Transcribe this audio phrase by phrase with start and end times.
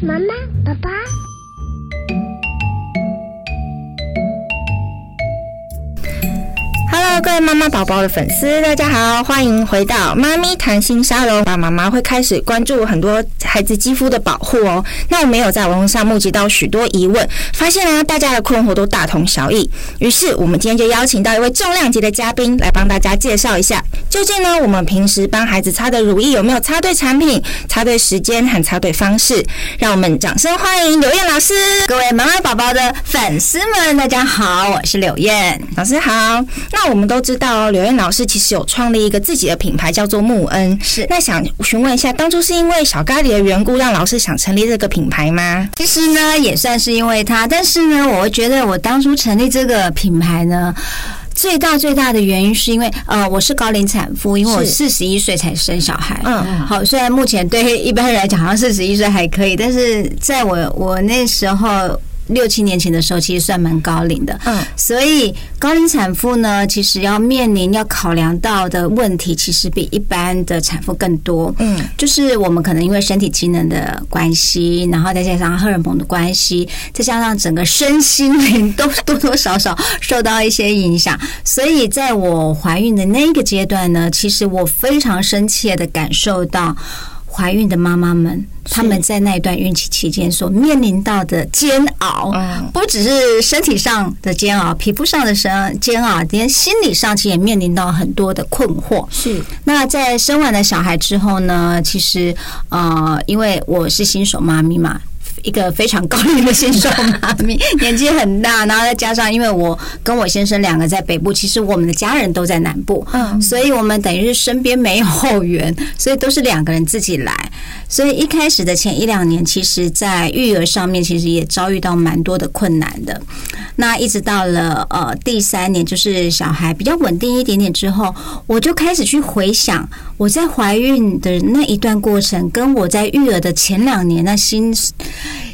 [0.00, 1.27] 妈妈，爸爸。
[7.28, 11.44] 各位妈妈宝宝的粉丝，大家好，欢迎回到妈咪谈心沙龙。
[11.44, 14.82] 爸爸妈妈会开始关注很多孩子肌肤的保护哦。
[15.10, 19.70] 那我们有在网络上募集到许多疑问，发现呢，大家的困惑都大同小异。
[19.98, 29.44] 于是我们今天就邀请到一位重量级的嘉宾来帮大家介绍一下，究竟呢，我们平时帮孩子擦的乳液有没有擦对产品、擦对时间和擦对方式？
[29.78, 31.52] 让我们掌声欢迎柳燕老师。
[31.86, 36.10] 各位妈妈宝宝的粉丝们，大家好，我是柳燕老师好。
[36.72, 37.06] 那我们。
[37.08, 40.78] 都知道哦，柳燕老师其实有创立一个自己的品牌，叫做沐恩。
[40.82, 45.68] 是，那想询问一下，当初是因为小咖喱的缘故，让老师想成立这个品牌吗？
[45.76, 50.74] 其实呢，也算是因为他，但是呢，我会觉得我当初成立这个品牌呢，
[51.34, 56.20] 最大最大的原因是因为，呃，我是高龄产妇，因为我四十一岁才生小孩。
[56.24, 62.00] 嗯，好，虽然目前对一般人来讲，好像四十一岁还可以，但是在我我那时候。
[62.28, 86.76] 六七年前的时候，其实算蛮高龄的，嗯，所以高龄产妇呢，其实要面临要考量到的问题，其实比一般的产妇更多，嗯，就是我们可能因为身体机能的关系，然后再加上荷尔蒙的关系，再加上整个身心灵都多多少少受到一些影响，所以在我怀孕的那个阶段呢，其实我非常深切的感受到。
[87.38, 92.32] 怀孕的妈妈们，他们在那一段孕期期间所面临到的煎熬，
[92.72, 99.06] 不只是身体上的煎熬，皮肤上的生煎熬，连心理上其实也面临到很多的困惑。
[99.08, 99.40] 是。
[99.62, 101.80] 那在生完了小孩之后呢？
[101.80, 102.34] 其实，
[102.70, 105.00] 呃，因为我是新手妈咪嘛。
[105.42, 106.88] 一个非常高龄的新手
[107.20, 117.34] 妈咪， 年纪很大，然后再加上因为我跟我先生两个在北部，其实我们的家人都在南部，嗯，所以我们等于是身边没有后援，所以都是两个人自己来。
[117.88, 123.20] 所以一开始的前一两年，其实在育儿上面，其实也遭遇到蛮多的困难的。
[123.76, 128.14] 那一直到了呃第三年，就是小孩比较稳定一点点之后，
[128.46, 129.88] 我就开始去回想
[130.18, 134.74] 我在怀孕的那一段过程，跟我在育儿的前两年那心。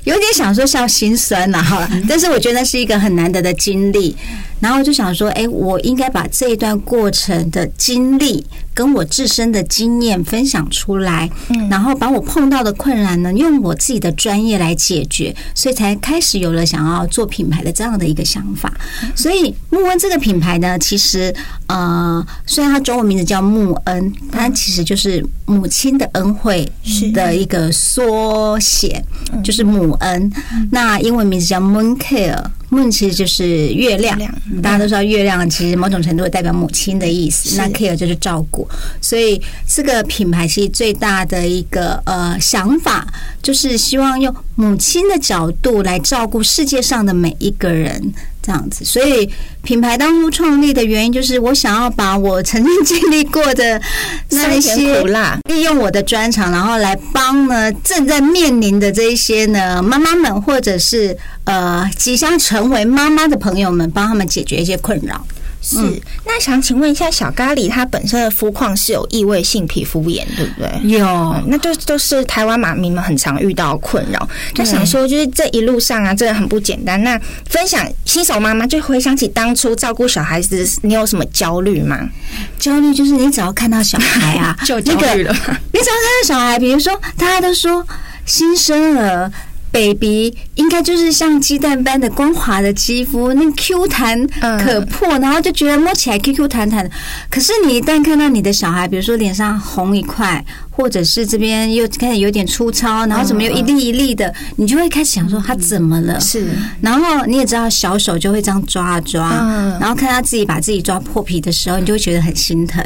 [0.04, 4.16] 有点想说像心酸呐，哈，但是我觉得那是一个很难得的经历。
[4.64, 8.42] 然后就想说，哎，我应该把这一段过程的经历
[8.72, 18.72] 跟我自身的经验分享出来，嗯然后把我碰到的困难呢，用我自己的专业来解决，所以才开始有了想要做品牌的这样的一个想法。
[19.14, 21.34] 所以木恩这个品牌呢，其实
[21.66, 26.66] 呃，虽然它中文名字叫木恩，它其实就是母亲的恩惠
[27.12, 29.04] 的一个缩写，
[29.44, 30.32] 就是母恩。
[30.72, 32.42] 那英文名字叫 Moon Care。
[32.70, 34.18] Moon 其实就是月亮，
[34.62, 37.56] 大家都知道月亮其实某种程度代表母亲的意思。
[37.56, 38.68] 那 care 就是照顾，
[39.00, 43.06] 所以这个品牌其实最大的一个呃想法，
[43.42, 48.12] 就是希望用母亲的角度来照顾世界上的每一个人。
[48.46, 49.26] 这样子，所以
[49.62, 53.80] 品牌当初创立的原因就是我想要把我曾经经历过的
[54.32, 65.26] 那些苦辣，利用我的专长，然后来帮呢正在面临的这一些呢妈妈们，或者是呃即将成为妈妈的朋友们，帮他们解决一些困扰。
[65.64, 65.76] 是，
[66.26, 70.90] 那想请问一下，小咖喱它本身的肤况是有异位性皮肤炎，对不对？
[70.90, 74.28] 有，嗯、那就都是台湾妈咪们很常遇到的困扰。
[74.56, 77.02] 那想说，就是这一路上啊，真的很不简单。
[77.02, 81.98] 那分享新手妈妈就回想起当初照顾小孩子，你有什么焦虑吗？
[82.58, 85.32] 焦虑就是你只要看到小孩啊， 就焦虑了。
[85.32, 87.86] 你只要看到小孩，比如说大家都说
[88.26, 89.32] 新生儿。
[89.74, 94.24] Baby 应该就是像鸡蛋般的光滑的肌肤，那 Q 弹
[94.60, 96.90] 可破，然后就觉得摸起来 Q Q 弹弹的。
[97.28, 106.20] 可是你一旦看到你的小孩，比如说脸上红一块，或者是这边又开始有点粗糙，然后怎么又一粒一粒的，你就会开始想说他怎么了？
[106.20, 106.46] 是。
[106.80, 109.28] 然后你也知道，小手就会这样抓啊抓，
[109.80, 112.80] 然后看他自己把自己抓破皮的时候，你就会觉得很心疼。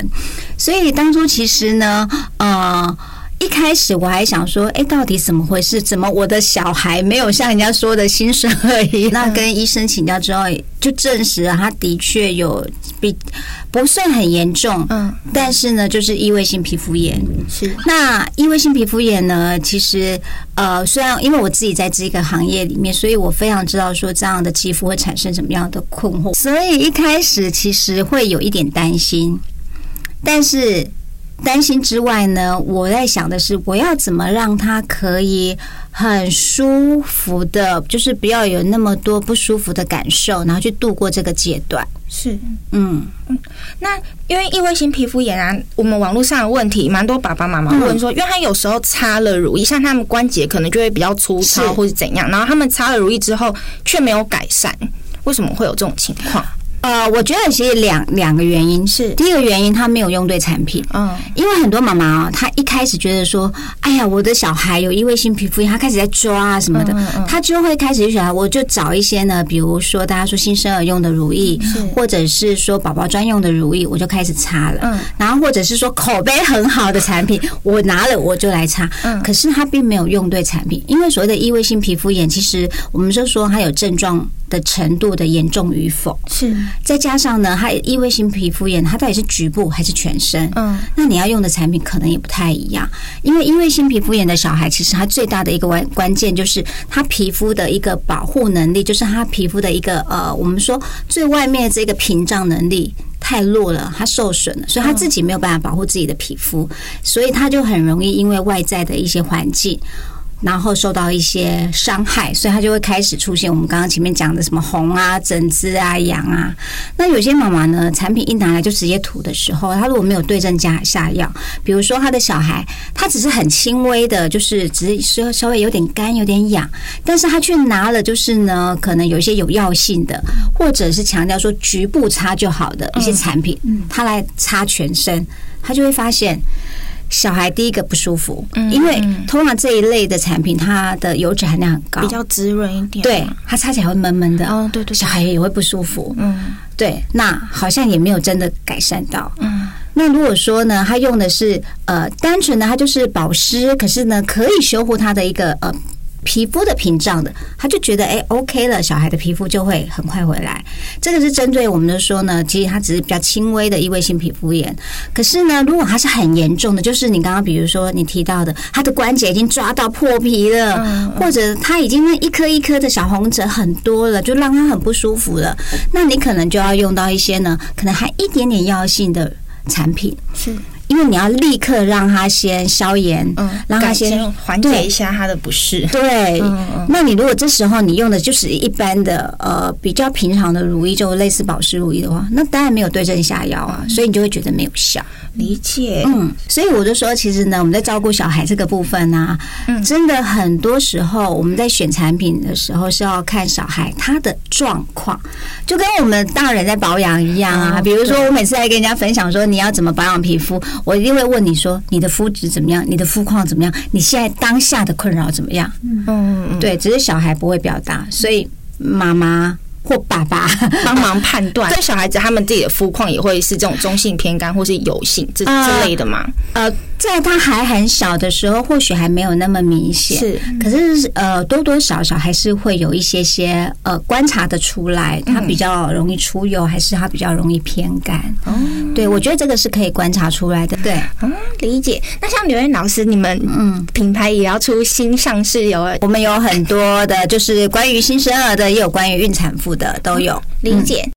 [0.57, 2.97] 所以当初其实呢，呃。
[3.41, 5.81] 一开始我还想说，哎，到底怎么回事？
[5.81, 9.13] 怎么我的小孩没有像人家说的新生儿一样？
[9.13, 10.43] 那跟医生请教之后，
[10.81, 12.67] 就证实了他的确有
[13.01, 13.17] 比
[13.71, 17.17] 不算很严重，嗯，但是呢，就是异位性皮肤炎。
[17.49, 20.21] 是那异位性皮肤炎呢，其实
[20.57, 29.39] 呃，虽然因为我自己在这个行业里面，所以我非常知道说这样的肌肤会产生什么样的困惑，所以一开始其实会有一点担心，
[30.25, 30.91] 但是。
[31.45, 35.57] 担心之外呢，我在想的是，我要怎么让他可以
[35.91, 41.87] 很舒服的，就是不要有那么多不舒服的感受，然后去度过这个阶段。
[42.09, 42.39] 是，
[42.73, 43.39] 嗯嗯。
[43.79, 43.97] 那
[44.27, 53.55] 因为异位性皮肤炎啊，我们网络上的问题蛮多，爸爸妈妈问说，因为他有时候擦了乳液，像他们关节可能就会比较粗糙或是怎样，然后他们擦了乳液之后
[53.85, 54.75] 却没有改善，
[55.25, 56.45] 为什么会有这种情况？
[56.81, 66.95] 呃，我觉得其实两两个原因是，第一个原因他没有用对产品，嗯，因为很多妈妈啊，她一开始觉得说，哎呀，我的小孩有异位性皮肤炎，她开始在抓啊什么的，
[67.27, 71.59] 她就会开始就想，我就找一些呢，比如说大家说新生儿用的乳液，
[71.95, 86.57] 或者是说宝宝专用的乳液，我就开始擦了，嗯，然后或者是说口碑很好的产品， 我拿了我就来擦，嗯，可是她并没有用对产品，因为所谓的异位性皮肤炎，其实我们就说它有症状的程度的严重与否，是。
[86.83, 90.51] 再加上呢，它异位性皮肤炎，它到底是局部还是全身？
[90.57, 92.89] 嗯，那你要用的产品可能也不太一样。
[93.23, 106.69] 因为异位性皮肤炎的小孩，其实他最大的一个关关键就是他皮肤的一个保护能力，就是他皮肤的一个呃，我们说最外面这个屏障能力太弱了，它受损了，所以他自己没有办法保护自己的皮肤，
[107.03, 109.79] 所以他就很容易因为外在的一些环境。
[110.41, 116.55] 然后受到一些伤害，所以他就会开始出现我们刚刚前面讲的什么红啊、疹子啊、痒啊。
[116.97, 121.29] 那有些妈妈呢，产品一拿来就直接涂的时候，她如果没有对症加下药，
[121.65, 122.65] 比如说她的小孩，
[122.95, 126.69] 他只是很轻微的，就是只是稍稍微有点干、有点痒，
[127.05, 130.23] 但是他却拿了就是呢，可能有一些有药性的，
[130.55, 133.59] 或者是强调说局部擦就好的一些产品，
[133.89, 135.27] 他来擦全身，
[135.61, 136.41] 他就会发现。
[137.11, 143.03] 小孩第一个不舒服，因为通常这一类的产品，它的油脂含量很高，比较滋润一点。
[143.03, 144.47] 对，它擦起来会闷闷的。
[144.47, 146.15] 哦，对对，小孩也会不舒服。
[146.19, 149.31] 嗯，对，那好像也没有真的改善到。
[149.39, 155.73] 嗯，那如果说呢，他用的是呃单纯的，它就是保湿，可是呢可以修护它的一个呃。
[156.25, 160.63] 皮肤的屏障的，他就觉得哎，OK 了，小孩的皮肤就会很快回来。
[161.01, 164.75] 这个是针对我们的说呢，其实它只是比较轻微的异位性皮肤炎。
[165.15, 175.57] 可是呢，如果它是很严重的，就是你刚刚比如说你提到的，他的关节已经抓到破皮了，或者他已经那一颗一颗的小红疹很多了，就让他很不舒服了。
[175.93, 179.33] 那你可能就要用到一些呢，可能还一点点药性的
[179.69, 180.17] 产品。
[180.35, 180.55] 是。
[180.89, 185.87] 因为你要立刻让他先消炎，嗯，让他先缓解一下他的不适。
[185.93, 186.43] 对，
[186.89, 195.05] 那你如果这时候你用的就是一般的呃比较平常的乳液，就类似保湿乳液的话，那当然没有对症下药啊，所以你就会觉得没有效。
[195.35, 199.39] 理解，嗯，所以我就说，其实呢，我们在照顾小孩这个部分呢，
[199.69, 205.21] 嗯，真的很多时候我们在选产品的时候是要看小孩他的状况，
[205.65, 207.81] 就跟我们大人在保养一样啊。
[207.81, 210.61] 比如说，我每次在跟人家分享说你要怎么保养皮肤。
[210.85, 212.85] 我一定会问你说，你的肤质怎么样？
[212.89, 213.73] 你的肤况怎么样？
[213.93, 215.71] 你现在当下的困扰怎么样？
[215.83, 218.49] 嗯嗯嗯，对，只是小孩不会表达，所以
[218.79, 219.59] 妈妈。
[219.85, 220.47] 或爸爸
[220.85, 226.29] 帮忙判断，对小孩子他们自己的肤况也会是这种中性偏干或是油性这之类的吗？
[226.53, 230.41] 呃，在他还很小的时候，或许还没有那么明显，是。
[230.61, 238.19] 可是呃，多多少少还是会有一些些呃观察的出来，他比较容易出油，还是他比较容易偏干？
[238.45, 238.53] 哦，
[238.95, 240.77] 对，我觉得这个是可以观察出来的。
[240.83, 242.03] 对，嗯，理解。
[242.21, 245.89] 那像刘莹老师，你们嗯品牌也要出新上市有？
[246.01, 249.69] 我们有很多的，就是关于新生儿的，也有关于孕产妇。
[249.79, 251.09] 的都有理解。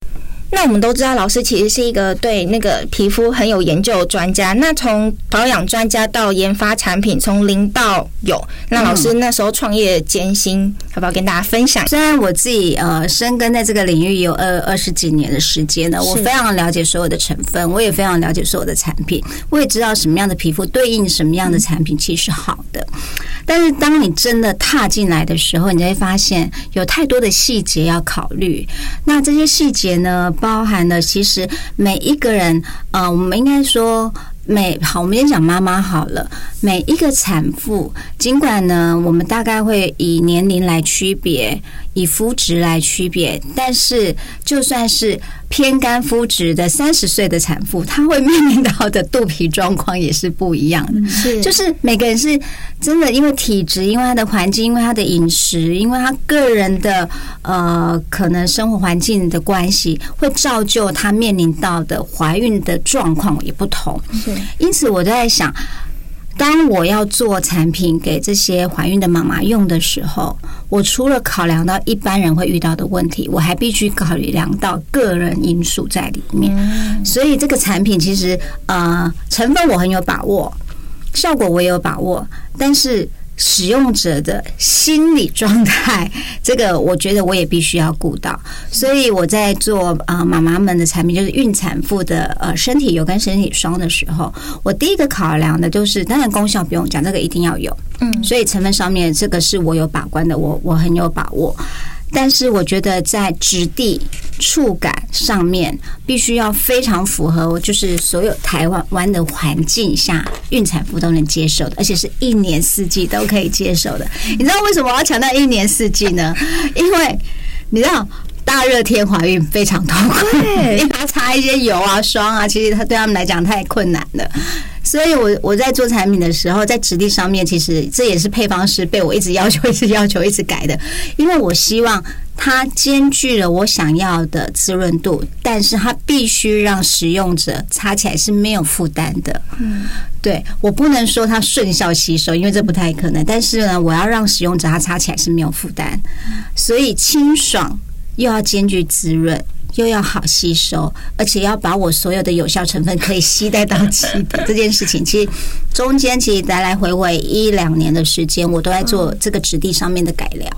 [0.52, 4.54] 那我们都知道，老师其实是一个对那个皮肤很有研究的专家。
[4.54, 8.40] 那从保养专家到研发产品，从零到有，
[8.70, 11.88] 那老师那时候创业艰辛，要不要跟大家分享？
[11.88, 22.86] 虽然我自己呃深耕在这个领域有二二十几年的时间了，我非常了解所有的成分，我也非常了解所有的产品，我也知道什么样的皮肤对应什么样的产品其实是好的。
[23.46, 28.68] 但是当你真的踏进来的时候，你就会发现有太多的细节要考虑。
[29.06, 34.14] 那这些细节呢，包含了其实每一个人，呃，我们应该说。
[34.44, 36.30] 每好，我们先讲妈妈好了。
[36.62, 41.62] 每一个产妇，尽管呢，我们大概会以年龄来区别，
[41.94, 45.20] 以肤质来区别，但是就算是
[45.50, 51.10] 偏干肤质的三十岁的产妇，她会面临到的肚皮状况也是不一样的。
[51.10, 52.40] 是，就是每个人是
[52.80, 57.08] 真的，因为体质，因为他的环境，因为他的饮食，因为他个人的
[57.42, 64.02] 呃，可能生活环境的关系，会造就他面临到的怀孕的状况也不同。
[64.14, 65.54] 是因此，我就在想，
[66.38, 70.38] 当我要做产品给这些怀孕的妈妈用的时候，
[70.70, 77.06] 我除了考量到一般人会遇到的问题，我还必须考量到个人因素在里面。
[77.06, 80.52] 所以这个产品其实呃成分我很有把握，
[81.14, 83.08] 效果我也有把握，但是。
[83.44, 86.10] 使用者的心理状态，
[86.44, 88.40] 这个我觉得我也必须要顾到。
[88.72, 94.32] 所以我在做啊妈妈们的产品，就是孕产妇的呃身体油跟身体霜的时候，
[94.62, 97.76] 我第一个考量的就是，当然功效不用讲，这个一定要有。
[98.00, 101.56] 嗯，所以成分上面这个是我有把关的，我我很有把握。
[102.14, 104.00] 但是我觉得在质地、
[104.40, 114.06] 触感上面，必须要非常符合，就是所有台湾湾的环境下，孕产妇都能接受的，而且是一年四季都可以接受的。
[114.38, 116.36] 你知道为什么我要强调一年四季呢？
[116.76, 117.20] 因为
[117.70, 118.06] 你知道
[118.44, 124.30] 大热天怀孕非常痛苦，你要擦一些油啊、霜啊，其实它对他们来讲太困难了。
[124.92, 130.78] 所以，我我在做产品的时候，在质地上面，其实这也是配方师被我一直要求、一直要求、一直改的。
[131.16, 132.04] 因为我希望
[132.36, 139.42] 它兼具了我想要的滋润度，但是它必须让使用者擦起来是没有负担的。
[139.60, 139.86] 嗯，
[140.22, 143.24] 对，我不能说它顺效吸收，因为这不太可能。
[143.24, 145.98] 但是呢，我要让使用者他擦起来是没有负担，
[146.54, 147.80] 所以清爽
[148.18, 149.42] 又要兼具滋润。
[149.76, 155.30] 又要好吸收，而且要把我所有的有效成分可以吸带到基底这件事情，其实
[155.74, 160.52] 中间其实来来回回一两年的时间，我都在做这个质地上面的改良。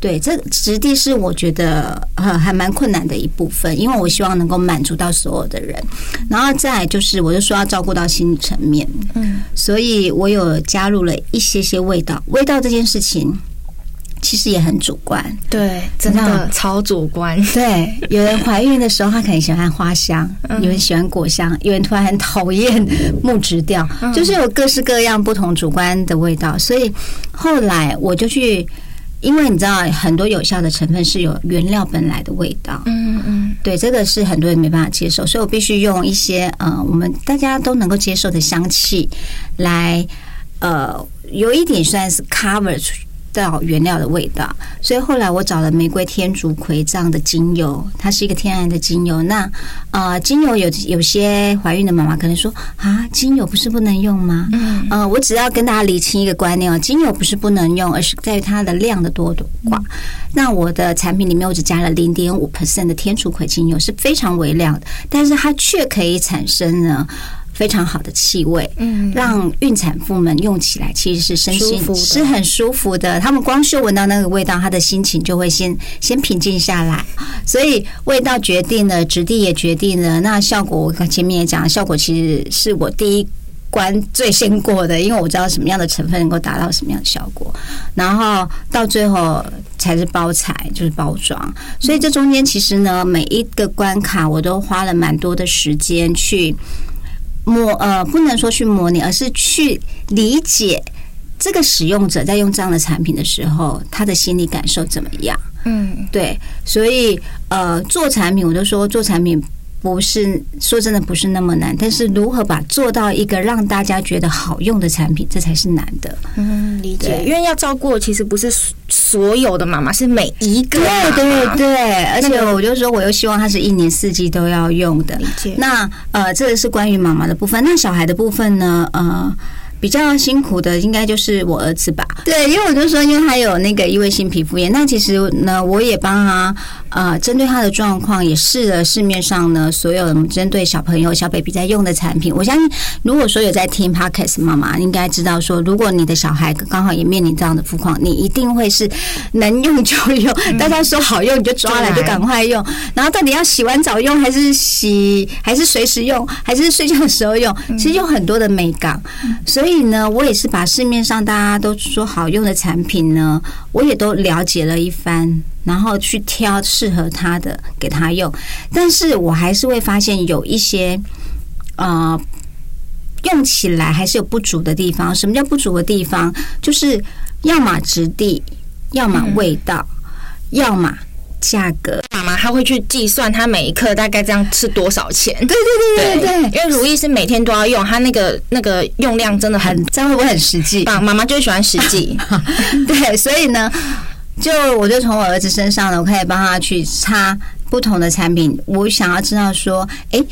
[0.00, 5.80] 对，这质地是我觉得呃还蛮困难的一部分，因为我希望能够满足到所有的人。
[6.28, 8.84] 然后再来就是，我就说要照顾到心理层面，
[9.14, 13.32] 嗯，所以我有加入了一些些味道，味道这件事情。
[14.22, 17.36] 其实也很主观，对，真的超主观。
[17.52, 22.86] 对，有人怀孕的时候，他可能喜欢花香，有人喜欢果香，有人突然很讨厌
[23.22, 26.56] 木质调，就是有各式各样不同主观的味道。
[26.56, 26.90] 所以
[27.32, 28.64] 后来我就去，
[29.20, 39.08] 因为你知道，很多有效的成分是有原料本来的味道，嗯嗯，对，这个是很多人没办法接受，所以我必须用一些呃，我们大家都能够接受的香气
[39.56, 40.06] 来，
[40.60, 43.06] 呃，有一点算是 cover 出去。
[43.32, 49.22] 到原料的味道，所以后来我找了玫瑰天竺葵这样的精油，它是一个天然的精油。
[49.22, 49.50] 那
[49.90, 54.48] 呃，精油有有些怀孕的妈妈可能说啊，精油不是不能用吗？
[54.52, 59.34] 嗯，呃，我只要跟大家理清一个观念哦，精油不是不能用，而是在于它的量的多
[59.64, 59.80] 寡。
[60.34, 67.06] 那我的产品里面我只加了零点五 percent 的天竺葵精油，是非常微量的，但是它却可以产生呢。
[67.52, 73.20] 非常好的气味，嗯，让孕产妇们用起来其实是身心是很舒服的。
[73.20, 77.04] 他们光是闻到那个味道，他的心情就会先先平静下来。
[77.44, 80.20] 所以味道决定了，质地也决定了。
[80.22, 83.28] 那效果，我前面也讲，效果其实是我第一
[83.68, 87.54] 关最先过的，因为我知道什么样的成分能够达到什么样的效果。
[87.94, 89.44] 然后到最后
[89.76, 91.54] 才是包材，就是包装。
[91.78, 96.56] 所以这中间其实呢，每一个关卡我都花了蛮多的时间去。
[97.44, 100.82] 模呃，不能说去模拟，而是去理解
[101.38, 105.38] 这个使用者在用这样的产品的时候，他的心理感受怎么样？
[105.64, 109.42] 嗯，对，所以呃，做产品，我就说做产品。
[109.82, 116.16] 不是说真的不是那么难，但是如何把做到一个让大家觉得好用的产品，这才是难的。
[116.36, 117.22] 嗯，理解。
[117.26, 118.50] 因为要照顾，其实不是
[118.88, 120.78] 所有的妈妈，是每一个。
[120.78, 125.16] 对对对，而且我就说，我又希望它是一年四季都要用的。
[125.16, 125.56] 理解。
[125.58, 127.62] 那呃，这个是关于妈妈的部分。
[127.64, 128.88] 那小孩的部分呢？
[128.92, 129.36] 呃。
[129.82, 136.54] 比较辛苦的应该就是我儿子吧，对，因为我就说，因为他有那个异位性皮肤炎，那其实呢，我也帮他
[136.90, 142.32] 呃，针对他的状况，也试了市面上呢所有针对小朋友小 baby 在用的产品。
[142.32, 142.70] 我相信，
[143.02, 148.88] 如果说有在听 Podcast 妈妈应该知道说，如果你的小孩刚好也面临这样的肤况，你一定会是
[149.32, 159.02] 能用就用，大家说好用你就抓来就赶快用，然后到底要洗完澡用，还是洗，还是随时用，还是睡觉的时候用，其实有很多的美感，
[159.44, 159.71] 所以。
[159.72, 163.40] 所以呢，我也是把市面上大家都说好用的产品呢，
[163.72, 168.30] 我也都了解了一番，然后去挑适合他的给他用。
[168.70, 171.00] 但是我还是会发现有一些，
[171.76, 172.20] 呃，
[173.32, 175.14] 用起来还是有不足的地方。
[175.14, 176.30] 什么叫不足的地方？
[176.60, 177.02] 就是
[177.40, 178.42] 要么质地，
[178.90, 179.88] 要么味道，
[180.50, 180.94] 要么。
[181.42, 185.34] 价格，妈妈她会去计算，她每一克大概这样是多少钱？
[185.40, 190.84] 对对对对对，因为如意是每天都要用，她那个那个用量真的很，这样会不会很实际？
[190.84, 192.16] 妈妈就喜欢实际，
[192.86, 193.70] 对，所以呢，
[194.40, 197.36] 就我就从我儿子身上呢，我可以帮他去擦
[197.68, 198.58] 不同的产品。
[198.66, 200.22] 我想要知道说，哎，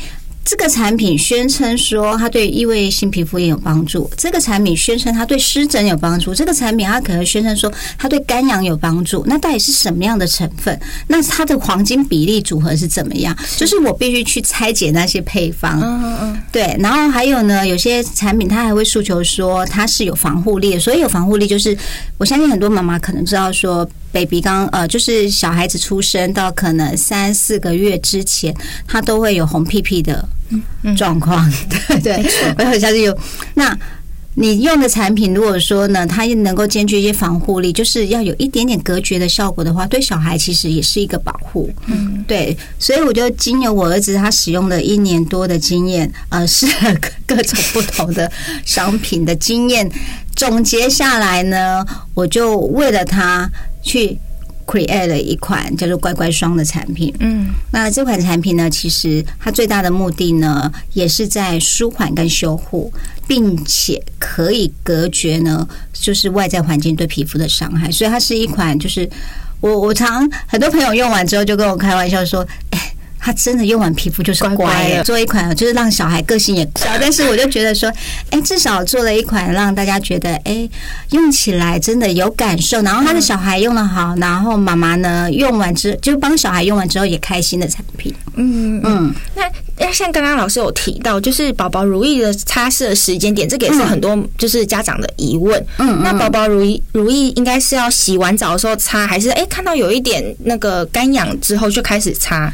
[0.43, 9.23] 这个产品宣称说它对异位性皮肤炎有帮助，这个产品宣称它对湿疹有帮助，这个产品它可能宣称说它对干痒有帮助。
[9.27, 10.77] 那到底是什么样的成分？
[11.07, 13.35] 那它的黄金比例组合是怎么样？
[13.55, 15.79] 就是我必须去拆解那些配方。
[15.79, 16.43] 嗯嗯嗯。
[16.51, 21.77] 对，然后还有呢，有些产品它还会诉求说它是有防护力，所以有防护力就是
[22.17, 23.87] 我相信很多妈妈可能知道说。
[24.11, 28.55] Baby 刚呃，就是小孩子出生到可能三四个月之前，
[28.87, 30.27] 他都会有红屁屁的
[30.97, 32.25] 状况，对对，
[32.57, 33.17] 我很相信有。
[33.53, 33.77] 那
[34.35, 41.69] 你用的产品，如果说呢，它能够兼具一些防护力，就是要有一点点隔绝的效果的话，对小孩其实也是一个保护。
[41.87, 46.65] 嗯，对，所以我就经由我儿子他使用了一年多的经验，呃，是
[47.25, 48.31] 各种不同的
[48.65, 49.89] 商品的经验
[50.33, 53.49] 总结下来呢，我就为了他。
[53.81, 54.17] 去
[54.65, 57.13] create 了一款叫做“乖乖霜”的产品。
[57.19, 62.91] 嗯，那这款产品呢，其实它最大的目的呢，也是在舒缓跟修护，
[63.27, 67.91] 并且可以隔绝呢，就是外在环境对皮肤的伤害。
[67.91, 69.09] 所以它是一款，就是
[69.59, 72.79] 我我常很多朋友用完之后就跟我开玩笑说：“哎。”
[73.23, 77.91] 他真的用完皮肤就是乖的，做一款就是让小孩个性也 小，但是我就觉得说，
[78.31, 80.67] 哎，至少做了一款让大家觉得，哎，
[81.11, 88.13] 用起来真的有感受，然后他的小孩用的好，然后妈妈呢用完之就帮小孩用完之后也开心的产品。
[88.35, 89.43] 嗯嗯，那
[89.77, 95.63] 那像刚刚老师有提到，就是宝宝如意的擦拭的时间点，这个也是很多就是家长的疑问。
[95.77, 102.51] 嗯，那宝宝如意如意应该是要洗完澡的时候擦，还是哎看到有一点那个干痒之后就开始擦？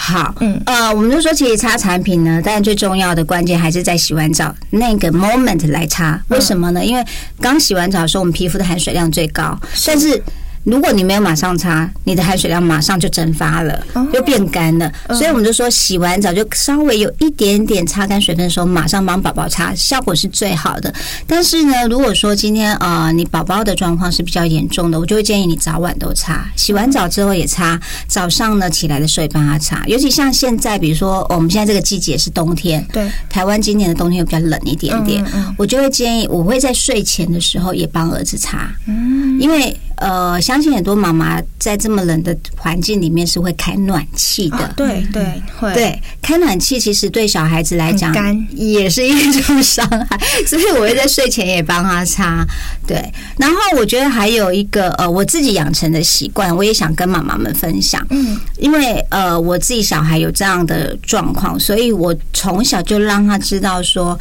[0.00, 6.18] 好，嗯，呃，我们就说，其实擦产品呢，但最重要的关键还是在洗完澡那个 moment 来擦。
[6.28, 6.84] 为什么呢？
[6.84, 7.04] 因为
[7.40, 10.22] 刚洗完澡的时候，我们皮肤的含水量最高，但是。
[10.64, 14.92] 如果你没有马上擦，你的含水量马上就蒸发了，就变干了。
[15.10, 20.92] 所以我们就说，洗完澡就稍微有一点点擦干水分的时候，马上帮宝宝擦，效果是最好的。
[21.26, 26.46] 但是呢，如果说今天啊，你宝宝的状况是比较严重的，我就会建议你早晚都擦。
[26.56, 29.82] 洗完澡之后也擦，早上呢起来的时候也帮他擦。
[29.86, 35.24] 尤其像现在，比如说我们现在这个季节是冬天，对，台湾今年的冬天又比较冷一点点，
[35.56, 39.74] 我就会建议，我会在睡前的时候也帮儿子擦，嗯，因为。
[40.00, 44.56] 呃，相信很多妈妈在这么冷的环境里面是会开暖气的。
[44.58, 48.14] 哦、对对，会对开暖气其实对小孩子来讲
[48.50, 52.46] 也是一种伤害， 所以我会在睡前也帮他擦。
[52.86, 58.04] 对，然后我觉得还有一个呃，我自己养成的习惯，我也想跟妈妈们分享。
[58.10, 64.18] 嗯，因为呃，我自己小孩有这样的状况，所以我从小就让他知道说。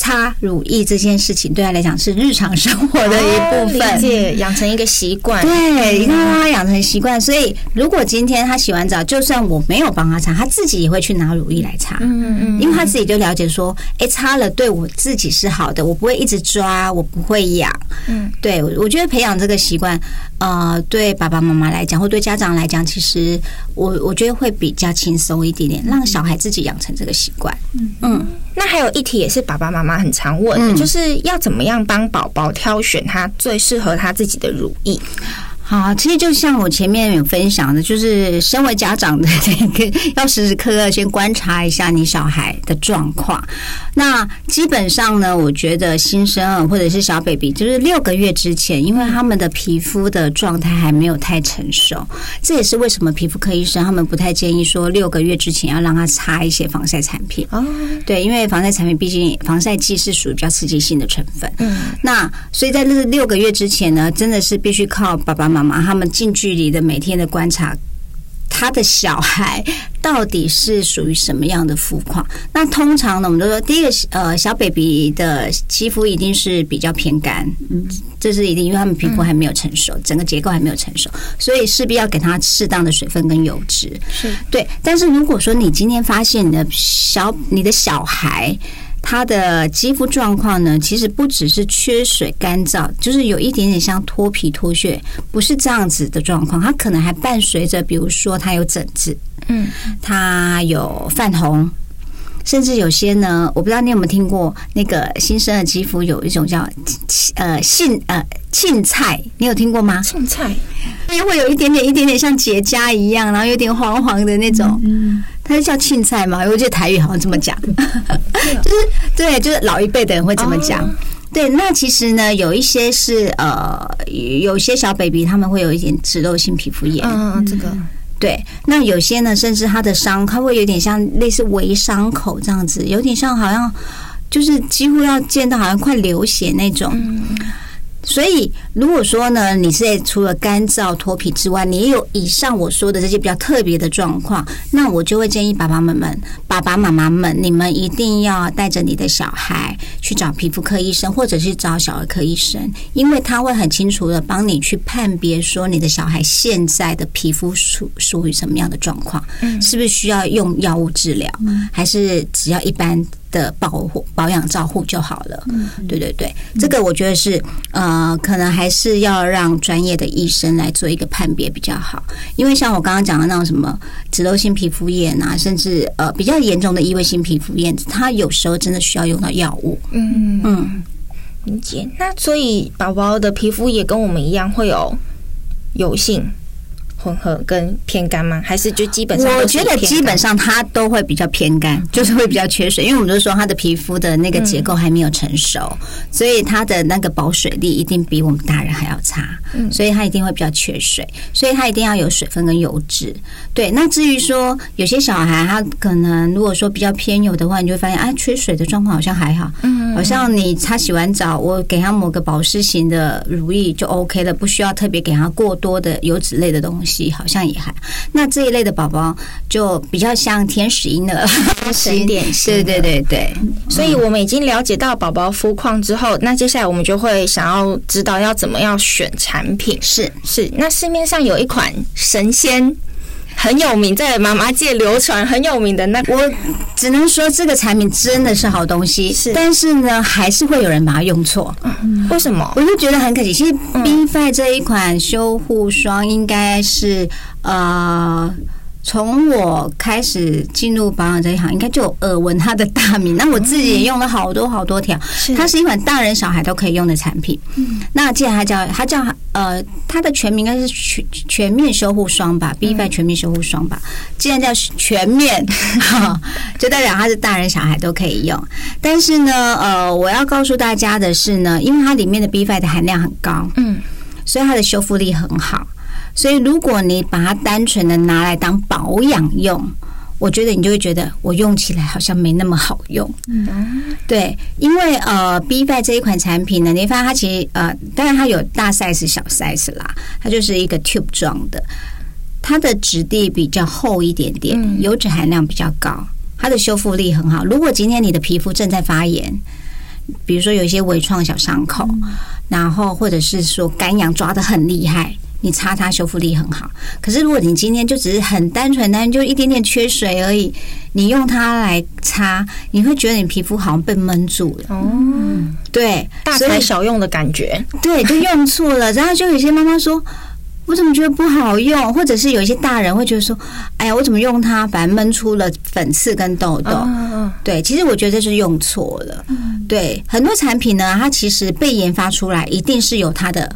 [0.00, 5.42] 擦乳液这件事情对他来讲是日常生活的一部分，养成一个习惯。
[5.42, 7.20] 对，一定要让他养成习惯。
[7.20, 11.98] 所以，如果今天他洗完澡，就算我没有帮他擦，他自己也会去拿乳液来擦。
[12.00, 17.70] 嗯嗯，因为他自己就了解说，哎，擦了对我自己是好的，我不会一直抓，我不会痒。
[18.08, 20.00] 嗯，对，我觉得培养这个习惯，
[20.38, 23.38] 呃，对爸爸妈妈来讲，或对家长来讲，其实
[23.74, 27.54] 我我觉得会比较轻松一点点，让小孩自己养成这个习惯。
[27.74, 28.26] 嗯嗯。
[28.56, 34.98] 那还有一题也是爸爸妈妈很常问的，就是要怎么样帮宝宝挑选他最适合他自己的乳液？
[35.70, 43.40] 好，其实就像我前面有分享的，就是身为家长的这个，要时时刻刻先观察一下你小孩的状况。
[43.94, 52.04] 那基本上呢，我觉得新生儿或者是小 baby，就是六个月之前，因为他们的皮肤的状态还没有太成熟，
[52.42, 57.46] 这也是为什么皮肤科医生他们不太建议说六个月之前要让他擦一些防晒产品。
[57.52, 57.64] 哦，
[58.04, 61.48] 对，因为防晒产品毕竟防晒剂是属于比较刺激性的成分。
[61.58, 65.59] 嗯，那所以在这六个月之前呢，真的是必须靠爸爸妈妈。
[65.62, 67.76] 妈妈他们近距离的每天的观察，
[68.48, 69.62] 他的小孩
[70.02, 72.26] 到底是属于什么样的肤况？
[72.52, 77.86] 那通常呢，我们都说第一个呃，小 baby 的肌肤一定是比较偏干，嗯，
[78.18, 84.66] 这是一定，因为他们皮肤还没有成熟，整个结构还没有成熟，所以势必要给他适当的水分跟油脂，是对。
[84.82, 88.56] 但是如果说你今天发现你的小你的小孩，
[89.02, 96.60] 他的肌肤状况呢，其实不只是缺水、干燥，就是有一点点像脱皮、脱屑，不是这样子的状况。
[96.60, 99.16] 它可能还伴随着，比如说它有疹子，
[99.48, 99.66] 嗯，
[100.00, 101.68] 它有泛红，
[102.44, 106.68] 甚至有些呢，我不知道你有没有听过，那个新生儿肌肤有一种叫
[107.34, 110.00] 呃杏呃沁菜，你有听过吗？
[110.02, 110.54] 沁菜，
[111.08, 115.24] 它会有一点点、一点点像结痂一样，然后有点黄黄的那种，嗯。
[115.50, 116.44] 它是叫青菜吗？
[116.44, 118.76] 我觉得台语好像这么讲，就是
[119.16, 120.88] 对，就是老一辈的人会这么讲。
[121.32, 127.04] 对，那其实呢，有一些是呃，有些小 baby 他们会有一点脂漏性皮肤炎。
[127.04, 127.76] 嗯，这个
[128.20, 133.72] 对，那有些呢，甚至他的伤，他会有点像类似微伤口这样子，有点像好像
[134.30, 136.94] 就是几乎要见到好像快流血那种。
[138.02, 159.22] 所以，如果说呢，你是除了干燥脱皮之外，你也有以上我说的这些比较特别的状况，那我就会建议爸爸们们、爸爸妈妈们，你们一定要带着你的小孩去找皮肤科医生，或者是找小儿科医生，因为他会很清楚的帮你去判别说你的小孩现在的皮肤属属于什么样的状况，
[159.60, 161.30] 是不是需要用药物治疗，
[161.70, 163.04] 还是只要一般。
[163.30, 172.02] 的保护保养照护就好了，嗯对对对，这个我觉得是呃，可能还是要让专业的医生来做一个判别比较好，
[172.36, 173.78] 因为像我刚刚讲的那种什么
[174.10, 179.78] 脂漏性皮肤炎啊，甚至呃比较严重的异位性皮肤炎，它有时候真的需要用到药物。
[179.92, 180.82] 嗯嗯，
[181.44, 181.88] 理解。
[181.98, 184.92] 那所以宝宝的皮肤也跟我们一样会有
[185.74, 186.30] 油性。
[187.02, 188.42] 混合跟偏干吗？
[188.44, 189.36] 还是就基本上？
[189.38, 195.76] 我觉得基本上它都会比较偏干，就是会比较缺水，因为我们都说它的皮肤的那个结构还没有成熟，
[196.10, 199.22] 所以它的那个保水力一定比我们大人还要差，
[199.54, 203.16] 嗯所以它一定会比较缺水，所以它一定要有水分跟油脂。
[203.54, 216.89] 对，那至于说有些小孩他可能如果说比较偏油的话，你就会发现啊，缺水的状况好像还好，嗯，好像你他洗完澡，我给他抹个保湿型的乳液就 OK 了，不需要特别给他过多的油脂类的东西。
[217.10, 217.72] 好像也还，
[218.12, 219.14] 那这一类的宝宝
[219.48, 221.26] 就比较像天使婴儿，
[221.72, 222.54] 神点心。
[222.54, 223.32] 对对对对，
[223.68, 229.78] 所以我们已经了解到宝宝肤况之后，那接下来我们就会想要知道要怎么样选产品。
[229.80, 232.74] 是是，那市面上有一款神仙。
[233.42, 236.30] 很有名，在妈妈界流传很有名的那，我
[236.76, 241.56] 只能说这个产品真的是好东西，是，但是呢，还是会有人把它用错。
[242.10, 242.52] 为什么？
[242.54, 243.32] 我就觉得很可惜。
[243.32, 247.08] 其实 B5 这一款修护霜应该是
[247.40, 248.30] 呃。
[248.90, 253.14] 从我开始进入保养这一行，应该就有耳闻它的大名。
[253.14, 254.98] 那我自己也用了好多好多条，
[255.36, 257.38] 它是一款大人小孩都可以用的产品。
[257.92, 259.00] 那既然它叫它叫
[259.30, 263.80] 呃，它的全名应该是全全面修护霜吧，B5 全面修护霜吧。
[264.18, 265.46] 既然叫全面，
[266.58, 268.44] 就代表它是大人小孩都可以用。
[268.80, 273.80] 但是呢，呃，我要告诉大家的是呢，因为它里面的 B5 的含量很高，嗯，
[274.24, 275.64] 所以它的修复力很好。
[276.14, 279.70] 所以，如果你把它单纯的拿来当保养用，
[280.18, 283.10] 我觉得你就会觉得我用起来好像没那么好用。
[283.28, 283.48] 嗯，
[284.06, 291.62] 对，因为呃，B5 这一款产品呢，你会发现它其实呃，当然它有大 size、小 size 啦，它就是一个 tube 状的，
[292.42, 297.44] 它的质地比较厚一点点，油脂含量比较高，它的修复力很好。
[297.46, 299.40] 如果今天你的皮肤正在发炎，
[300.26, 301.88] 比如说有一些微创小伤口，
[302.48, 305.16] 然后或者是说干痒抓的很厉害。
[305.42, 310.52] 你擦它修复力很好，可是如果你今天就只是很单纯，单就一点点缺水而已，
[310.92, 314.64] 你用它来擦，你会觉得你皮肤好像被闷住了。
[314.68, 314.92] 哦，
[315.72, 318.92] 对，大材小用的感觉，对，就用错了。
[318.92, 320.02] 然后就有些妈妈说，
[320.70, 321.92] 我怎么觉得不好用？
[321.92, 323.36] 或者是有一些大人会觉得说，
[323.76, 326.70] 哎呀，我怎么用它反而闷出了粉刺跟痘痘？
[327.42, 329.24] 对，其实我觉得这是用错了。
[329.68, 333.50] 对，很多产品呢，它其实被研发出来，一定是有它的。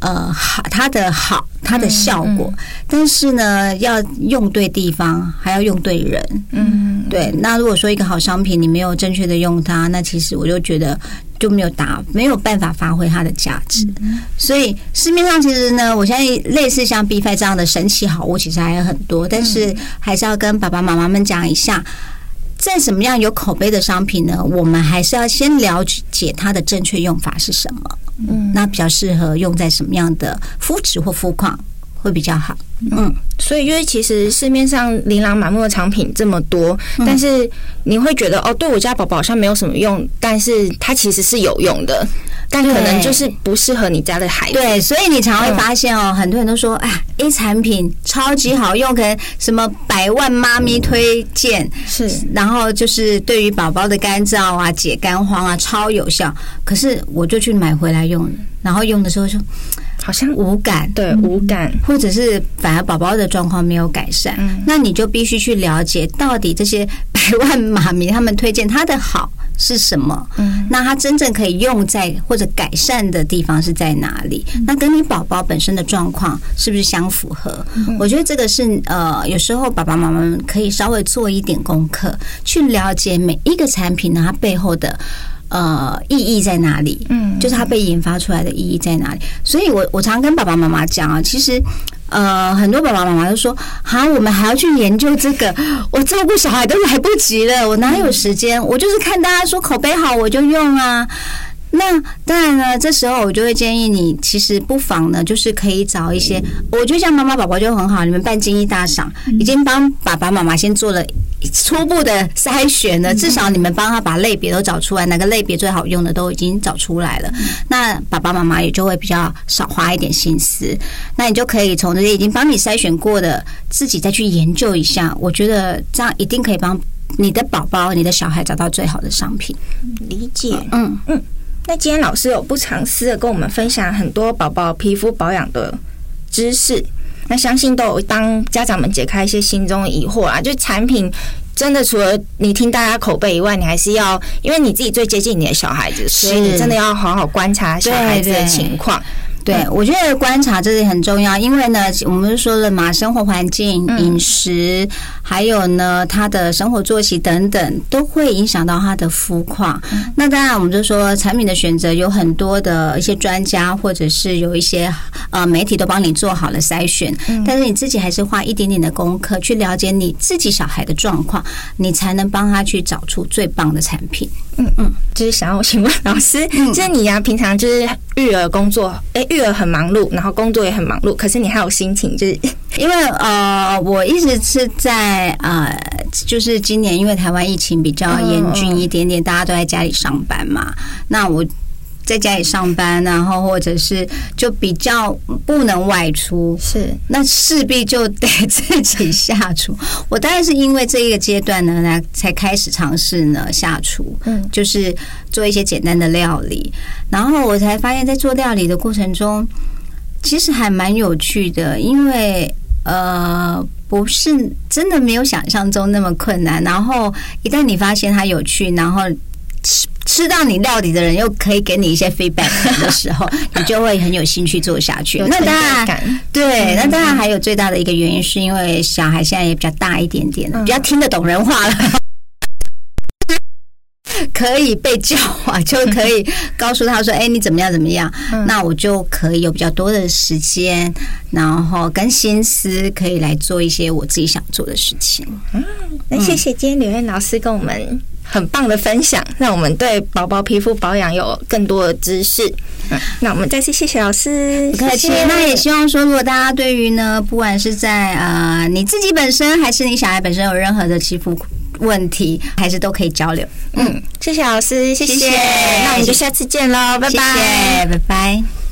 [0.00, 2.52] 呃，好，它的好，它的效果，
[2.86, 6.22] 但是呢，要用对地方，还要用对人。
[6.50, 7.32] 嗯，对。
[7.38, 10.98] 那如果说一个好商品，你没有正确的用它，那其实我就觉得
[11.44, 13.86] 就没有打，没有办法发挥它的价值。
[14.38, 21.84] 所以市面上其实呢，我相信类似像 B5 这样的神奇好物，其实还有很多，但是还是要跟爸爸妈妈们讲一下。
[22.56, 24.42] 在什么样有口碑的商品呢？
[24.42, 27.98] 我们还是要先了解它的正确用法是什么。
[28.26, 31.58] 嗯，那比较适合用在什么样的肤质或肤况
[32.04, 32.54] 会比较好。
[32.92, 37.50] 嗯，所以因为其实市面上琳琅满目的产品这么多，但是
[37.84, 42.06] 你会觉得哦，对我家宝宝好像没有什么用，但是它其实是有用的。
[42.50, 44.52] 但可能就是不适合你家的孩子。
[44.52, 56.32] 对，所以你常会发现哦，很多人都说，哎，A 产品超级好用，可能什么百万妈咪推荐是，然后就是对于宝宝的干燥啊、解干荒啊超有效。
[56.64, 58.30] 可是我就去买回来用，
[58.62, 59.40] 然后用的时候说
[60.04, 64.38] 好像无感，对，无感，或者是反而宝宝的状况没有改善。
[64.66, 69.30] 那你就必须去了解到底这些百万妈咪他们推荐它的好。
[69.56, 70.26] 是什么？
[70.36, 74.44] 嗯，那它真正可以用在或者改善的地方是在哪里？
[74.66, 77.64] 那跟你宝宝本身的状况是不是相符合？
[77.96, 82.12] 我觉得这个是呃，有时候爸爸妈妈们可以稍微做一点功课，
[82.44, 84.98] 去了解每一个产品呢，它背后的
[85.48, 87.06] 呃意义在哪里？
[87.10, 89.20] 嗯，就是它被研发出来的意义在哪里？
[89.42, 91.62] 所以我我常跟爸爸妈妈讲啊，其实
[92.08, 95.54] 呃很多爸爸妈妈都说，好，我们还要去研究这个，
[95.90, 98.64] 我照顾小孩都来不及了，我哪有时间？
[98.64, 101.06] 我就是看大家说口碑好，我就用啊。
[101.76, 111.04] 那当然呢，这时候我就会建议你，其实不妨呢，就是可以找一些，我觉得像妈妈宝宝就很好，你们办金益大赏，已经帮爸爸妈妈先做了
[111.52, 117.32] 初步的筛选了，至少你们帮他把类别都找出来，哪个类别最好用的都已经找出来了，
[117.68, 120.78] 那爸爸妈妈也就会比较少花一点心思，
[121.16, 126.80] 那你就可以从这些已经帮你筛选过的，自己再去研究一下，我觉得这样一定可以帮
[127.18, 129.56] 你的宝宝、你的小孩找到最好的商品。
[130.08, 130.96] 理解，嗯。
[131.08, 131.20] 嗯。
[131.66, 135.72] 那今天老师有不藏私的跟我们分享很多宝宝皮肤保养的
[136.30, 136.84] 知识，
[137.28, 140.40] 那相信都有帮家长们解开一些心中的疑惑啊。
[140.40, 141.10] 就产品
[141.54, 149.02] 真的除了你听大家口碑以外，你还是要因为你自己最接近你的小孩子，所以你真的要好好观察小孩子的情况。
[149.44, 154.88] 对，我觉得观察这里很重要，因为呢，我们说了嘛，生活环境、饮食，
[155.22, 159.80] 还有呢，他的生活作息等等，都会影响到他的肤况。
[160.16, 164.92] 那当然，我们就说产品的选择有很多的一些专家，或者是有一些
[165.28, 171.44] 呃媒体都帮你做好了筛选，但是你自己还是花一点点的功课去了解你自己小孩的状况，
[171.76, 174.26] 你才能帮他去找出最棒的产品。
[174.56, 182.38] 嗯嗯，就是想要请问老师，就是你呀、啊，平常就是育儿工作，哎、欸，育儿很忙碌，然后工作也很忙碌，可是你还有心情，就是
[182.78, 185.76] 因为呃，我一直是在呃，
[186.26, 190.74] 就是今年因为台湾疫情比较严峻一点点，大家都在家里上班嘛，
[191.08, 191.44] 那我。
[192.04, 195.10] 在家里上班，然后或者是就比较
[195.46, 199.76] 不能外出，是那势必就得自己下厨。
[200.10, 204.94] 我当然是因为这一个阶段呢，来才开始尝试呢下厨，嗯，就是
[205.30, 206.72] 做一些简单的料理。
[207.08, 209.46] 然后我才发现，在做料理的过程中，
[210.22, 214.30] 其实还蛮有趣的，因为呃，不是
[214.68, 216.62] 真的没有想象中那么困难。
[216.62, 217.12] 然后
[217.42, 219.00] 一旦你发现它有趣，然后。
[220.06, 222.48] 吃吃到你料理的人又可以给你一些 feedback
[222.80, 225.18] 的时候，你就会很有兴趣做下去。
[225.18, 225.54] 那当
[225.86, 231.74] 然，对，那当然还有最大的一个原因，是因为小孩现在也比较大一点点，比较听得懂人话了，
[234.32, 235.14] 可以被教
[235.44, 238.10] 啊，就可以告诉他说：“哎，你怎么样怎么样？”
[238.48, 240.94] 那我就可以有比较多的时间，
[241.30, 245.26] 然后跟心思，可以来做一些我自己想做的事情。
[245.52, 245.62] 嗯，
[246.08, 248.00] 那谢谢今天柳燕老师跟我们。
[248.34, 252.42] 很棒的分享，让我们对宝宝皮肤保养有更多的知识。
[252.90, 255.08] 嗯，那我们再次谢谢老师，不客气。
[255.28, 261.38] 那也希望说，如果大家对于呢，不管是在呃你自己本身，还是你小孩本身有任何的肌肤
[261.78, 263.46] 问题，还是都可以交流。
[263.74, 265.14] 嗯，谢谢老师，谢谢。
[265.14, 265.36] 谢谢，
[265.84, 268.63] 那我们就下次见喽，拜拜，拜拜。